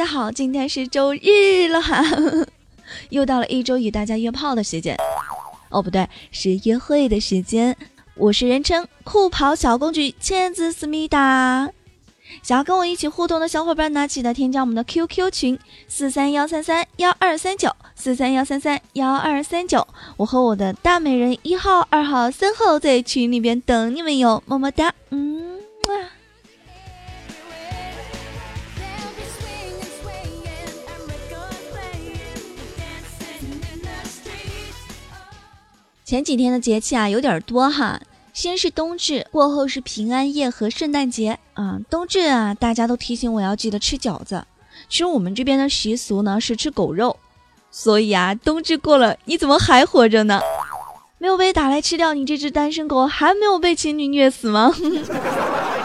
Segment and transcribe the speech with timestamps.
[0.00, 2.02] 大家好，今天是周日了哈，
[3.10, 4.96] 又到了一周与大家约炮的时间。
[5.68, 7.76] 哦，不对，是约会的时间。
[8.14, 11.68] 我是人称酷跑小公举千子思密达。
[12.42, 19.86] 想要跟我一起互动的小伙伴呢，记得添加我们的 QQ 群四三幺三三幺二三九四三幺三三幺二三九。
[20.16, 25.49] 我和我的大美人一号、二号、三号在群里边等你们哟，么么哒，嗯
[36.10, 38.00] 前几天的节气啊有点多哈，
[38.32, 41.78] 先是冬至，过后是平安夜和圣诞节啊。
[41.88, 44.44] 冬至啊，大家都提醒我要记得吃饺子。
[44.88, 47.16] 其实我们这边的习俗呢是吃狗肉，
[47.70, 50.40] 所以啊，冬至过了，你怎么还活着呢？
[51.18, 54.74] 没有被打来吃掉你这只单身狗，还没有被情侣虐死吗？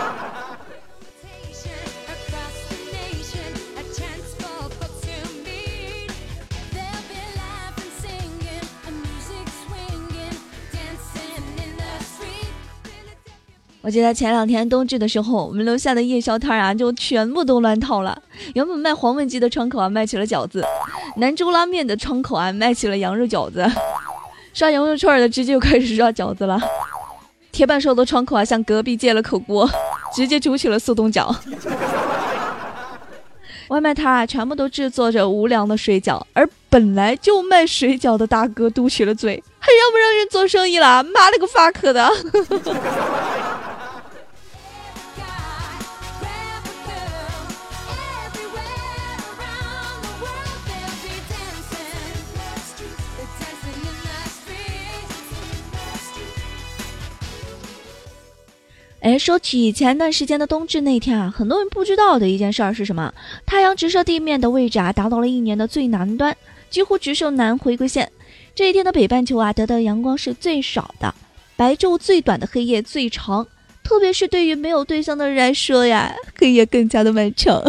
[13.86, 18.20] 我记得前两天冬至的时候，我们楼下的夜宵摊啊，就全部都乱套了。
[18.56, 20.60] 原本卖黄焖鸡的窗口啊，卖起了饺子；
[21.18, 23.64] 兰州拉面的窗口啊，卖起了羊肉饺子；
[24.56, 26.58] 刷羊肉串的直接就开始刷饺子了；
[27.52, 29.70] 铁板烧的窗口啊，向隔壁借了口锅，
[30.16, 31.32] 直接煮起了速冻饺；
[33.68, 41.04] 外卖摊啊，全部都制作着无良的水饺，而本来就卖水饺的大哥嘟起了嘴，还让不让人做生意了？
[41.04, 43.45] 妈了个 fuck 的！
[59.06, 63.14] 哎，说起前段时间的冬至那天啊，很多人不知道的一件事儿是什么？
[63.46, 66.36] 太阳直射地面的位置啊，达到了一年的最南端，
[66.72, 68.12] 几乎直射南回归线。
[68.56, 71.14] 这一天的北半球啊，得到阳光是最少的，
[71.56, 73.46] 白昼最短的黑夜最长，
[73.84, 77.62] 特别是对于没有对象的人来说呀，黑夜更加的漫长。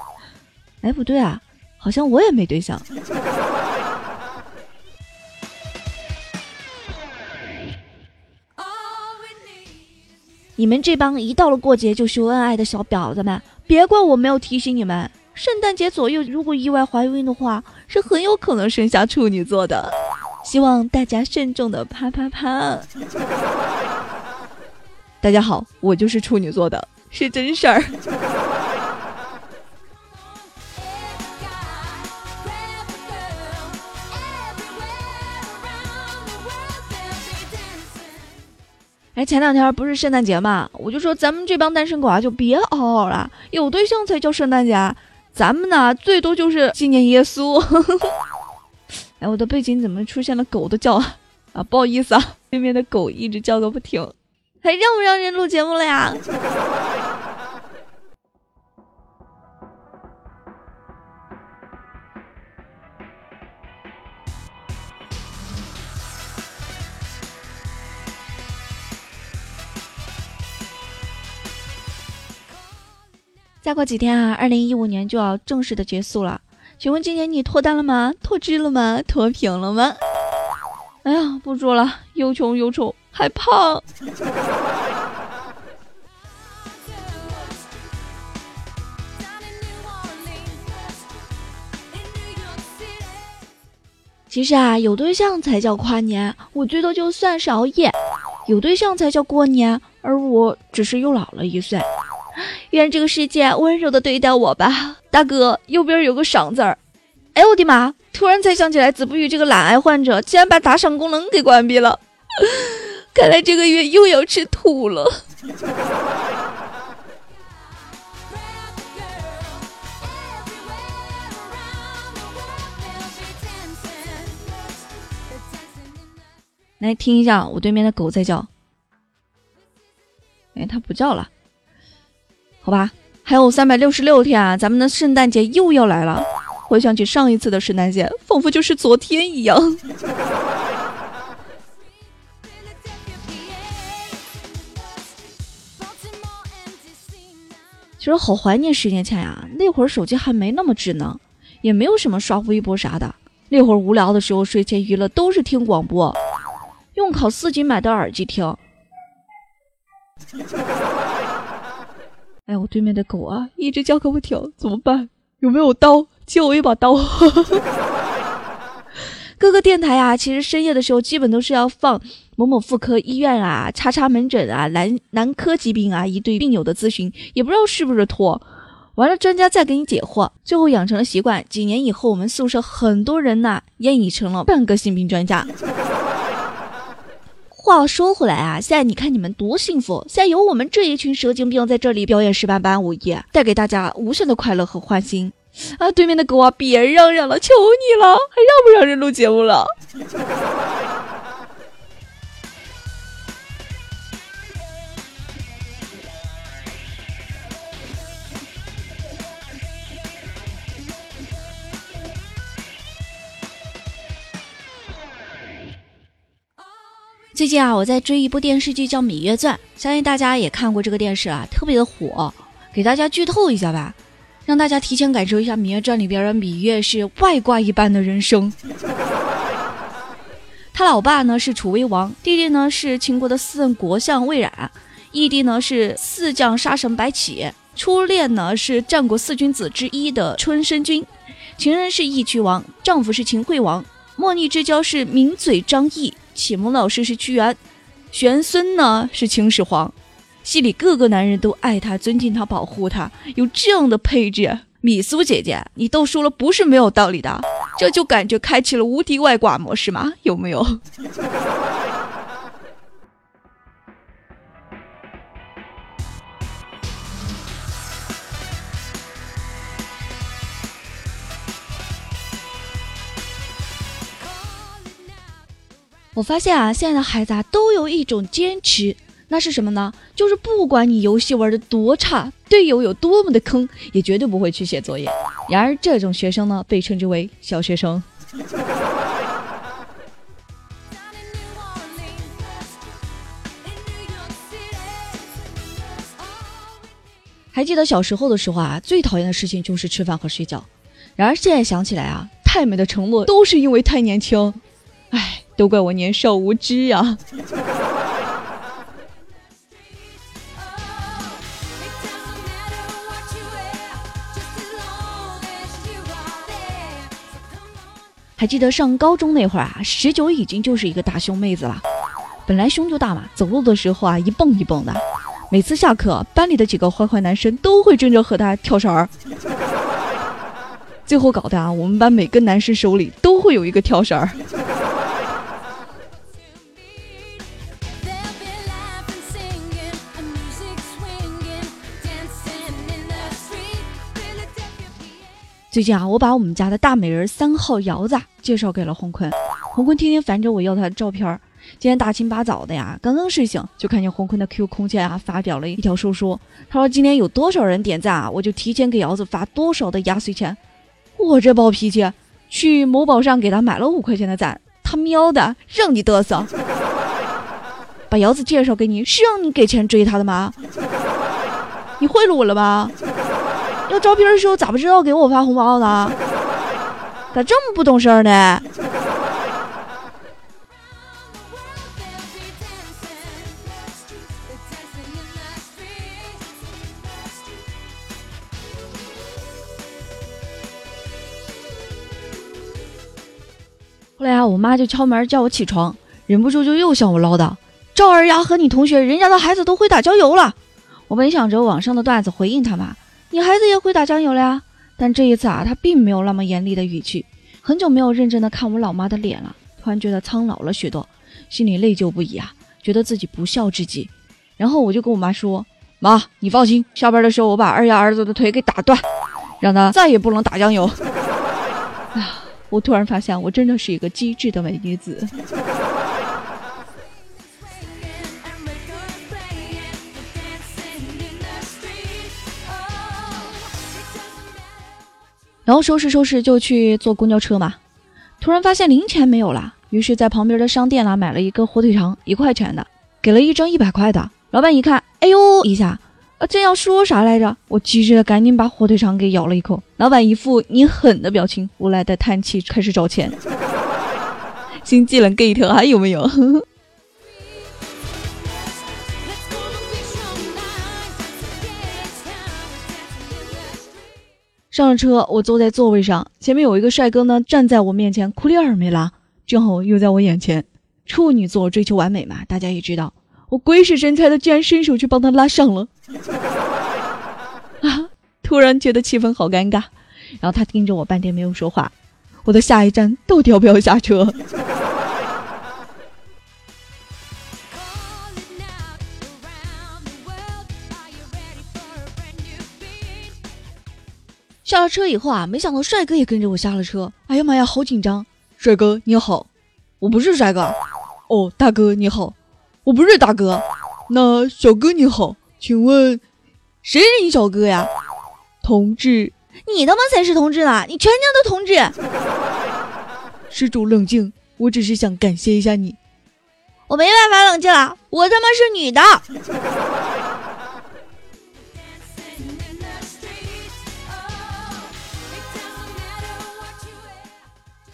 [0.80, 1.38] 哎，不对啊，
[1.76, 2.80] 好像我也没对象。
[10.56, 19.90] 你们这帮一到了过节就秀恩爱的小婊子们，别怪我没有提醒你们，圣诞节左右如果意外怀孕的话，是很有可能生下处女座的，
[20.44, 22.78] 希望大家慎重的啪啪啪。
[25.20, 27.82] 大家好，我就是处女座的，是真事儿。
[39.14, 44.92] 哎，前两天不是圣诞节嘛，我就说咱们这帮单身狗啊，就别嗷嗷了，有对象才叫圣诞节。
[45.32, 47.62] 咱们呢，最多就是纪念耶稣。
[49.20, 51.16] 哎，我的背景怎么出现了狗的叫啊？
[51.52, 54.02] 啊，不好意思啊，对面的狗一直叫个不停，
[54.60, 56.12] 还让不让人录节目了呀？
[73.64, 76.38] 再过几天啊，二零一五年就要正式的结束了。
[76.78, 78.12] 请问今年你脱单了吗？
[78.22, 79.00] 脱脂了吗？
[79.08, 79.96] 脱贫了吗？
[81.04, 83.82] 哎呀，不说了，又穷又丑还胖。
[94.28, 97.88] 其实啊，有对象才叫跨年，我最多就算是熬夜；
[98.46, 101.80] 有对象才叫过年，而我只是又老了一岁。
[102.70, 106.78] 愿这个世界温柔的对待我吧，大哥，右边有个赏字儿。
[107.34, 107.94] 哎呦我的妈！
[108.12, 111.98] 突然才想起来，子不语这个懒癌患者竟然把打赏功能给关闭了，
[113.12, 115.10] 看来这个月又要吃土了。
[126.78, 128.46] 来听一下，我对面的狗在叫。
[130.54, 131.30] 哎，它不叫了。
[132.64, 132.90] 好吧，
[133.22, 136.24] 还有三百六十六天啊，咱们的圣诞节又要来了。
[136.62, 139.54] 回想起上一次的圣诞节，仿佛就是昨天一样。
[147.98, 151.20] 其实好怀念十年前呀，那会儿手机还没那么智能，
[151.60, 153.14] 也没有什么刷微博啥的。
[153.50, 156.16] 那会儿无聊的时候，睡前娱乐都是听广播，
[156.94, 158.56] 用考四级买的耳机听。
[162.46, 165.08] 哎，我对面的狗啊，一直叫个不停，怎么办？
[165.40, 166.06] 有没有刀？
[166.26, 166.94] 借我一把刀。
[169.38, 172.00] 各个电台啊，其实深夜的时候基本都是要放
[172.36, 178.40] 某某妇科医院啊、叉叉门诊啊、男男科疾病啊一对病友的咨询，也不知道是不是托。
[178.96, 181.44] 完了，专家再给你解惑，最后养成了习惯。
[181.48, 185.46] 几年以后，我们宿舍很多人呐，也已成了半个性病专家。
[187.64, 195.32] 话说回来啊，现在你看你们多幸福，现在有我们这一群蛇精病在这里表演十八般武艺，带给大家无限的快乐和欢心。
[195.78, 199.64] 啊，对面的狗啊，别嚷嚷了，求你了，还让不让人录节目了？
[217.34, 222.32] 最近啊，我在追一部电视剧叫《芈月传》，相信大家也看过这个电视啊，特别的火。
[222.72, 223.92] 给大家剧透一下吧，
[224.46, 228.52] 让大家提前感受一下《芈月传》里边的芈月是外挂一般的人生。
[230.72, 234.70] 他老爸呢是楚威王，弟弟呢是秦国的四任国相魏冉，
[235.10, 241.04] 义弟呢是四将杀神白起，初恋呢是战国四君子之一的春申君，
[241.58, 243.84] 情人是义渠王，丈夫是秦惠王，
[244.14, 246.14] 莫逆之交是名嘴张毅。
[246.34, 247.56] 启蒙老师是屈原，
[248.10, 249.92] 玄孙呢是秦始皇，
[250.42, 257.40] 戏里各个男人都爱他、尊敬他、保护他，有这样的配置，米苏姐姐，你都说了不是没有道理的，
[257.78, 260.12] 这就感觉开启了无敌外挂模式吗？
[260.22, 260.66] 有没有？
[276.14, 278.94] 我发现啊，现在的孩子啊都有一种坚持，
[279.28, 279.92] 那是什么呢？
[280.14, 285.10] 就是不管你游戏玩的多差，队友有多么的坑，也绝对不会去写作业。
[285.50, 288.00] 然而，这种学生呢，被称之为小学生。
[297.50, 300.64] 还记得小时候的时候啊，最讨厌的事情就是吃饭和睡觉。
[301.16, 304.54] 然而现在想起来啊，太美的承诺都是因为太年轻。
[305.56, 307.16] 都怪我年少无知呀！
[318.36, 321.80] 还记得上高中那会儿啊，十九已经就是一个大胸妹子了。
[322.46, 324.92] 本来胸就大嘛，走路的时候啊一蹦一蹦的。
[325.50, 329.08] 每次下课，班里的几个坏坏男生都会争着和她跳绳儿。
[331.06, 334.28] 最后搞的啊，我们班每个男生手里都会有一个跳绳儿。
[345.74, 349.28] 最近啊，我把我们家的大美人三号瑶子介绍给了洪坤，
[349.60, 351.40] 洪坤天天烦着我要他的照片儿。
[351.80, 356.40] 今天大清八早的呀，刚刚睡醒就看见洪坤的 QQ 空间啊发表了一条说说，
[356.70, 360.56] 他说今天有多少人点赞啊，我就提前给瑶子发多少的压岁钱。
[361.16, 362.08] 我这暴脾气，
[362.48, 366.46] 去某宝上给他买了五块钱的赞，他喵的让你嘚瑟！
[368.08, 370.54] 把瑶子介绍给你是让你给钱追他的吗？
[371.98, 372.88] 你贿赂我了吧？
[373.94, 376.10] 那照片的时候咋不知道给我发红包呢？
[377.32, 378.60] 咋这么不懂事儿呢？
[394.18, 395.94] 后来啊，我妈就敲门叫我起床，
[396.26, 397.52] 忍不住就又向我唠叨
[397.94, 400.52] ：“赵二丫和你同学人家的孩子都会打酱油了。”
[401.06, 402.96] 我本想着网上的段子回应他嘛。
[403.34, 404.62] 你孩子也会打酱油了呀？
[404.96, 407.26] 但这一次啊，他并没有那么严厉的语气。
[407.60, 411.04] 很久没有认真的看我老妈的脸了，突然觉得苍老了许多，
[411.48, 414.08] 心里内疚不已啊，觉得自己不孝之极。
[414.56, 415.66] 然后我就跟我妈说
[415.98, 418.96] ：“妈，你放心，下班的时候我把二丫儿子的腿给打断，
[419.58, 420.88] 让他再也不能打酱油。”
[422.14, 425.28] 啊，我突然发现我真的是一个机智的美女子。
[435.64, 437.74] 然后收拾收拾就去坐公交车嘛，
[438.40, 442.86] 突然发现零钱没有了，于是在旁边的商店啦买了一个火腿肠，一块钱的，
[443.22, 444.30] 给了一张一百块的。
[444.50, 445.98] 老板一看，哎呦一下，
[446.38, 447.56] 啊这要说啥来着？
[447.68, 449.82] 我急着赶紧把火腿肠给咬了一口。
[449.96, 453.32] 老板一副你狠的表情，无奈的叹气，开始找钱。
[454.84, 456.30] 新技能 get 还有没有？
[464.74, 469.12] 上了车，我坐在座位上，前面有一个帅哥呢，站在我面前，裤链儿没拉，
[469.46, 470.64] 正好又在我眼前。
[471.06, 473.12] 处女座追求完美嘛，大家也知道。
[473.50, 475.86] 我鬼使神差的，竟然伸手去帮他拉上了。
[477.82, 478.10] 啊！
[478.42, 479.80] 突然觉得气氛好尴尬，
[480.40, 481.92] 然后他盯着我半天没有说话。
[482.42, 484.24] 我的下一站到底要不要下车？
[494.64, 497.12] 下了车以后啊，没想到帅哥也跟着我下了车。
[497.26, 498.24] 哎呀妈呀，好紧张！
[498.56, 499.46] 帅哥你好，
[499.98, 500.74] 我不是帅哥。
[501.28, 502.32] 哦，大哥你好，
[502.82, 503.62] 我不是大哥。
[504.08, 506.18] 那小哥你好，请问
[506.82, 507.86] 谁是你小哥呀？
[508.62, 509.34] 同志，
[509.76, 510.86] 你他妈才是同志呢！
[510.88, 511.74] 你全家都同志。
[513.50, 515.94] 施主冷静，我只是想感谢一下你。
[516.86, 519.00] 我没办法冷静了，我他妈是女的。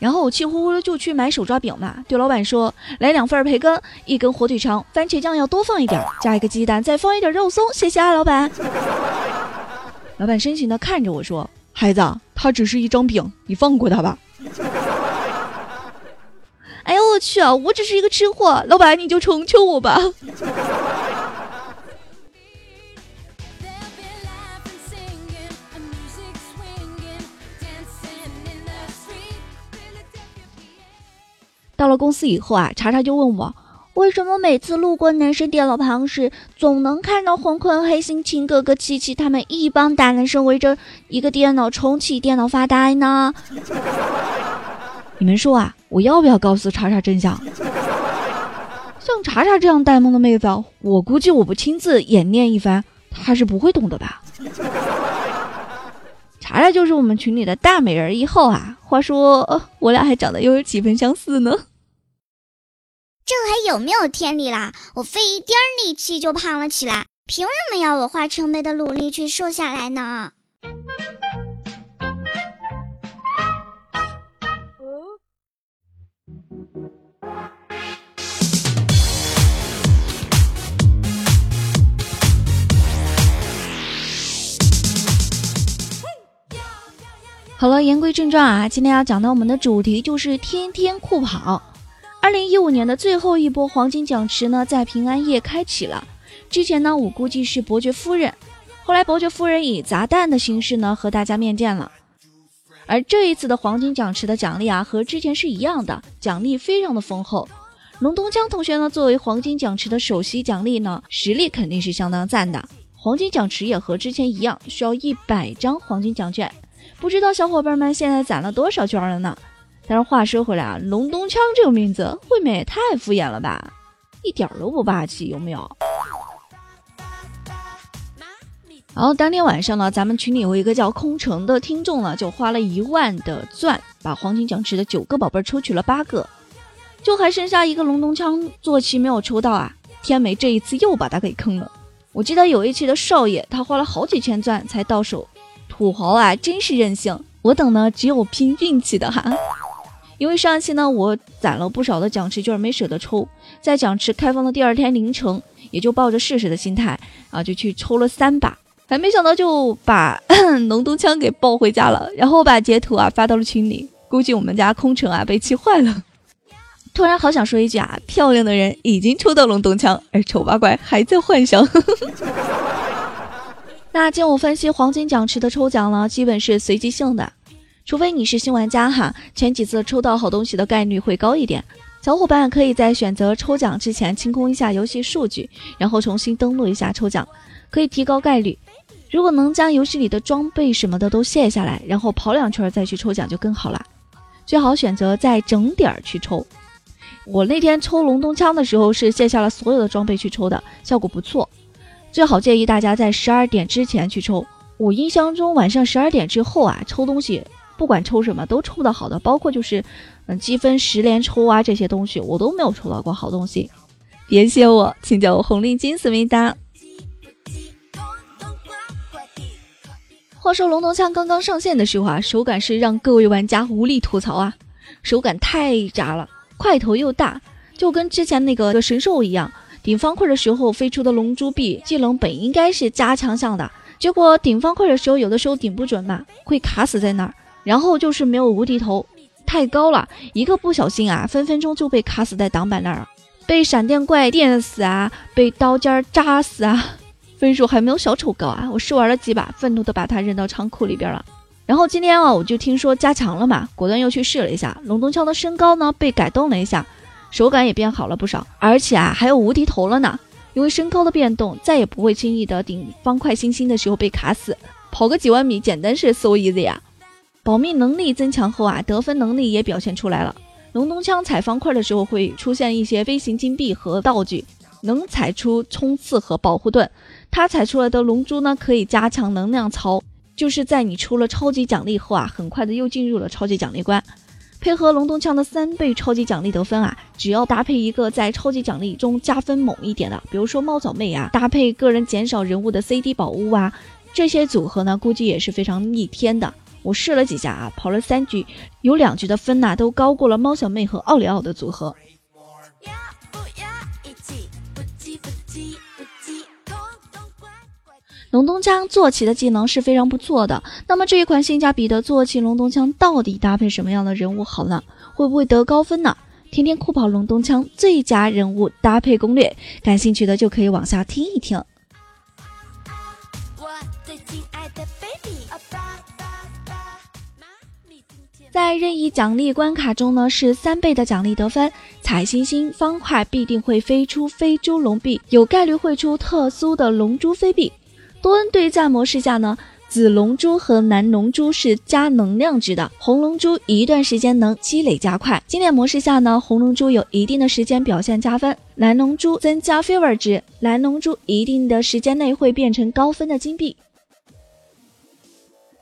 [0.00, 8.50] 然后我气呼呼的就去买手抓饼嘛，对老板说来两份培根，一根火腿肠，番茄酱要多放一点，加一个鸡蛋，再放一点肉松，谢谢啊，老板。
[10.16, 12.02] 老板深情的看着我说：“孩子，
[12.34, 14.18] 它只是一张饼，你放过他吧。
[16.84, 20.00] ”哎呦我去啊，我只是一个吃货，老板你就成全我吧。
[31.80, 33.54] 到了公司以后啊，查查就问我，
[33.94, 40.76] 为什么每次路过男生电脑旁时，总能看到红坤、黑心、情哥哥、七七他们一帮大男生围着
[41.08, 43.32] 一个电脑重启电脑发呆呢？
[45.16, 47.40] 你们说啊，我要不要告诉查查真相？
[48.98, 50.46] 像查查这样呆萌的妹子，
[50.82, 54.20] 我估计我不亲自演练一番，她是不会懂的吧？
[56.38, 58.76] 查查就是我们群里的大美人一号啊！
[58.82, 61.54] 话说，我俩还长得又有几分相似呢？
[63.30, 64.72] 这还有没有天理啦？
[64.96, 70.32] 我费一点力气就胖了起来，凭什么要我花成倍的努力去瘦下来呢？
[87.56, 91.62] 好了，言归正传啊，今天要讲到我们的主题就是天天酷跑。
[92.22, 96.06] 二零一五年的最后一波黄金奖池呢，在平安夜开启了。
[96.50, 98.32] 之前呢，我估计是伯爵夫人，
[98.84, 101.90] 后来伯爵夫人以砸蛋的形式呢，和大家面见了。
[102.86, 107.48] 而这一次的黄金奖池的奖励啊，和之前是一样的，奖励非常的丰厚。
[108.00, 112.62] 龙东江同学呢，作为黄金奖池的首席奖励呢，实力肯定是相当赞的。
[112.94, 116.52] 黄金奖池也和之前一样，需要一百张黄金奖券，
[117.00, 119.36] 不知道小伙伴们现在攒了多少券了呢？
[119.90, 123.72] 但是话说回来啊，龙东枪这个名字未免也太敷衍了吧，
[124.22, 125.68] 一点都不霸气，有没有？
[128.94, 136.24] 然后当天晚上呢，咱们群里有一个叫空城的听众呢，就花了一万的钻，把黄金奖池的九个宝贝抽取了八个，
[137.02, 139.74] 就还剩下一个龙东枪坐骑没有抽到啊！
[140.04, 141.68] 天美这一次又把他给坑了。
[142.12, 145.26] 我记得有一期的少爷，他花了好几千钻才到手，
[145.68, 147.18] 土豪啊，真是任性！
[147.42, 149.20] 我等呢，只有拼运气的哈。
[150.20, 153.26] 因为上一期呢，我攒了不少的奖池券，没舍得抽，
[153.62, 157.00] 在奖池开放的第二天凌晨，也就抱着试试的心态
[157.30, 160.22] 啊，就去抽了三把，还没想到就把
[160.68, 166.04] 龙东枪给抱回家了，然后把截图啊发到了群里，估计我们家空城啊被气坏了。
[166.92, 171.66] 突然好想说一句啊，漂亮的人已经抽到龙东枪，而丑八怪还在幻想。
[173.92, 177.32] 那经我分析，黄金奖池的抽奖呢，基本是随机性的。
[177.90, 181.64] 除非你是新玩家哈，前几次抽到好东西的概率会高一点。
[182.00, 187.26] 小伙伴可以在选择抽奖之前清空一下游戏数据，然后重新登录一下抽奖，
[187.68, 188.56] 可以提高概率。
[189.10, 193.84] 如果能将游戏里的装备什么的都卸下来，然后跑两圈再去抽奖就更好了。
[194.46, 196.46] 最好选择在整点儿去抽。
[197.26, 201.50] 我那天抽龙东枪的时候是卸下了所有的装备去抽的，效果不错。
[202.12, 204.46] 最好建议大家在十二点之前去抽。
[204.76, 207.42] 我印象中晚上十二点之后啊，抽东西。
[207.80, 209.82] 不管抽什么都抽到好的，包括就是，
[210.26, 213.70] 嗯，积分十连抽啊这些东西，我都没有抽到过好东西。
[214.28, 216.54] 别谢我，请叫我红领巾思密达。
[220.34, 224.54] 话说龙头枪刚刚上线的时候啊，手感是让各位玩家无力吐槽啊，
[225.02, 227.40] 手感太渣了，块头又大，
[227.78, 229.50] 就跟之前那个神兽一样，
[229.82, 233.72] 顶方块的时候飞出的龙珠币技能本应该是加强项的。
[233.98, 237.34] 结果顶方块的时候，有的时候顶不准嘛，会卡死在那儿。
[237.64, 239.04] 然后就是没有无敌头，
[239.46, 243.08] 太高了，一个不小心啊，分分钟就被卡死在挡板那儿了，
[243.46, 246.96] 被闪电怪电死啊，被刀尖扎死啊，
[247.38, 248.68] 分数还没有小丑高啊！
[248.72, 251.24] 我试玩了几把，愤怒的把它扔到仓库里边了。
[251.66, 256.84] 然后今天啊，我就听说加强了嘛，果断又去试了一下，龙洞枪的身高呢被改动了一下，
[257.30, 260.18] 手感也变好了不少，而且啊还有无敌头了呢。
[260.52, 264.56] 因为身高的变动，再也不会轻易的顶方块星星的时候被卡死，
[264.90, 266.82] 跑个几万米简单是 so easy 啊！
[267.42, 270.34] 保命能力增强后啊，得分能力也表现出来了。
[270.72, 274.44] 龙洞枪踩方块的时候会出现一些飞行金币和道具，
[274.82, 276.88] 能踩出冲刺和保护盾。
[277.30, 280.00] 它踩出来的龙珠呢，可以加强能量槽，
[280.36, 284.02] 就是在你出了超级奖励后啊，很快的又进入了超级奖励关。
[284.60, 293.72] 配合龙洞枪的三倍超级奖励得分啊，只要搭配一个在超级奖励中加分猛一点的，比如说猫爪妹啊，搭配个人减少人物的 CD 宝物啊，
[294.12, 296.52] 这些组合呢，估计也是非常逆天的。
[296.82, 298.46] 我试了几下啊，跑了三局，
[298.82, 301.94] 有两局的分呐都高过了猫小妹和奥利奥的组合。
[308.30, 314.84] 龙东枪坐骑的技能是非常不错的，那么这一款性价比的坐骑龙东枪到底搭配什么样的人物好呢？
[315.14, 316.16] 会不会得高分呢？
[316.52, 321.60] 天天酷跑龙东枪最佳人物搭配攻略，感兴趣的就可以往下听一听。
[328.50, 331.70] 在任意奖励关卡中呢，是三倍的奖励得分，
[332.02, 337.70] 踩星星方块必定会飞出飞珠龙币，有概率会出特殊的龙珠飞币。
[338.20, 339.56] 多恩对战模式下呢，
[339.88, 345.40] 紫龙珠和蓝龙珠是加能量值的，红龙珠一段时间能积累加快。
[345.46, 353.76] 经典模式下呢，红龙珠有一定的时间表现加分，蓝龙珠增加 favor 值，蓝龙珠一定的时间内会变成高分的金币。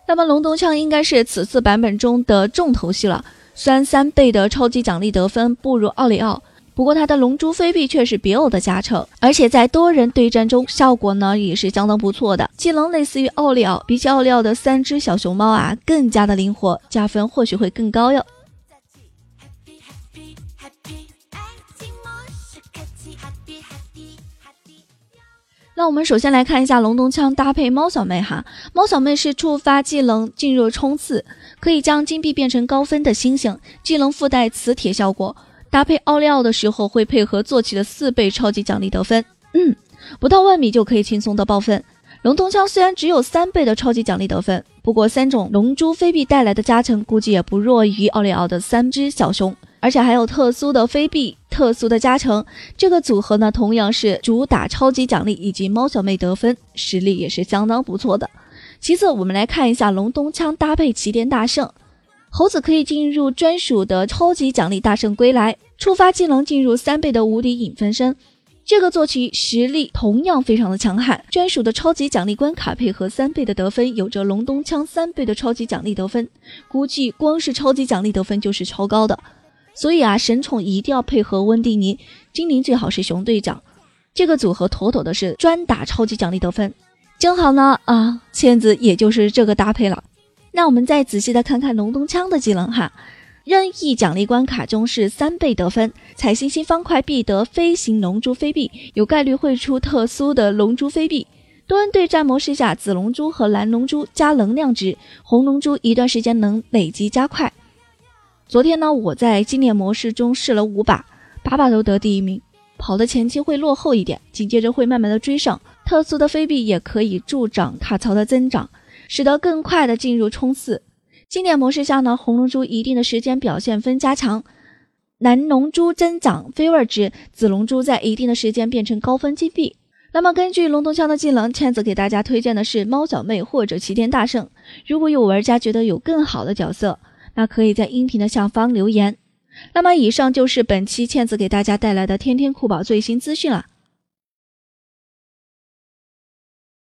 [0.08, 3.22] 那么龙洞枪应该是此次版本中的重头戏了。
[3.54, 6.42] 虽然三倍的超级奖励得分不如奥利奥，
[6.74, 12.48] 不过它的龙珠飞币却是别有的加成，而且在多人对战中效果呢也是相当不错的。
[12.56, 18.24] 技能类似于奥利奥，比起奥利奥的三只小熊猫啊更加的灵活，加分或许会更高哟。
[25.78, 31.24] 那我们首先来看一下龙咚枪搭配猫小妹哈，猫小妹是触发技能进入冲刺，
[31.60, 35.36] 可以将金币变成高分的星星，技能附带磁铁效果，
[35.70, 39.76] 搭配奥利奥的时候会配合坐骑的四倍超级奖励得分，嗯，
[40.18, 41.84] 不到万米就可以轻松的爆分。
[42.22, 49.54] 龙洞枪虽然只有三倍的超级奖励得分，不过三种龙珠飞币带来的加成估计也不弱于奥利奥的三只小熊。
[49.80, 52.44] 而且还有特殊的飞币、特殊的加成，
[52.76, 58.28] 这个组合呢，同样是主打超级奖励以及猫小妹得分，实力也是相当不错的。
[58.80, 61.70] 其次，我们来看一下龙东枪搭配齐天大圣，
[62.30, 68.16] 猴子可以进入专属的超级奖励大圣归来，触发技能进入三倍的无敌影分身。
[68.68, 76.28] 这个坐骑实力同样非常的强悍，专属的超级奖励关卡配合三倍的得分，有着龙东枪三倍的超级奖励得分，
[76.68, 79.18] 估计光是超级奖励得分就是超高的。
[79.74, 81.98] 所以啊，神宠一定要配合温蒂尼，
[82.34, 83.62] 精灵最好是熊队长，
[84.12, 86.74] 这个组合妥妥的是专打超级奖励得分。
[87.18, 90.04] 正好呢啊，茜子也就是这个搭配了。
[90.52, 92.92] 那我们再仔细的看看龙东枪的技能哈，
[93.44, 101.24] 任意奖励关卡中是三倍得分，踩星星方块必得飞行龙珠飞币，有概率会出特殊的龙珠飞币。
[101.64, 107.52] 多人对战模式下，紫龙珠和蓝龙珠加能量值，红龙珠一段时间能累积加快。
[108.48, 111.06] 昨天呢，我在经典模式中试了五把，
[111.44, 112.42] 把把都得第一名。
[112.78, 115.60] 跑的前期会落后一点，紧接着会慢慢的追上。
[115.86, 118.68] 特殊的飞币也可以助长卡槽的增长，
[119.06, 120.82] 使得更快的进入冲刺。
[121.28, 124.42] 经典模式下呢，红龙珠一定的时间表现分加强，
[125.18, 129.74] 蓝龙珠增长 fever 值，紫龙珠在一定的时间变成高分金币。
[130.12, 134.48] 那么根据龙洞枪的技能，倩子给大家推荐的是猫小妹或者齐天大圣。
[134.86, 137.00] 如果有玩家觉得有更好的角色，
[137.34, 139.16] 那可以在音频的下方留言。
[139.74, 143.66] 那么以上就是本期倩子给大家带来的天天酷宝最新资讯了。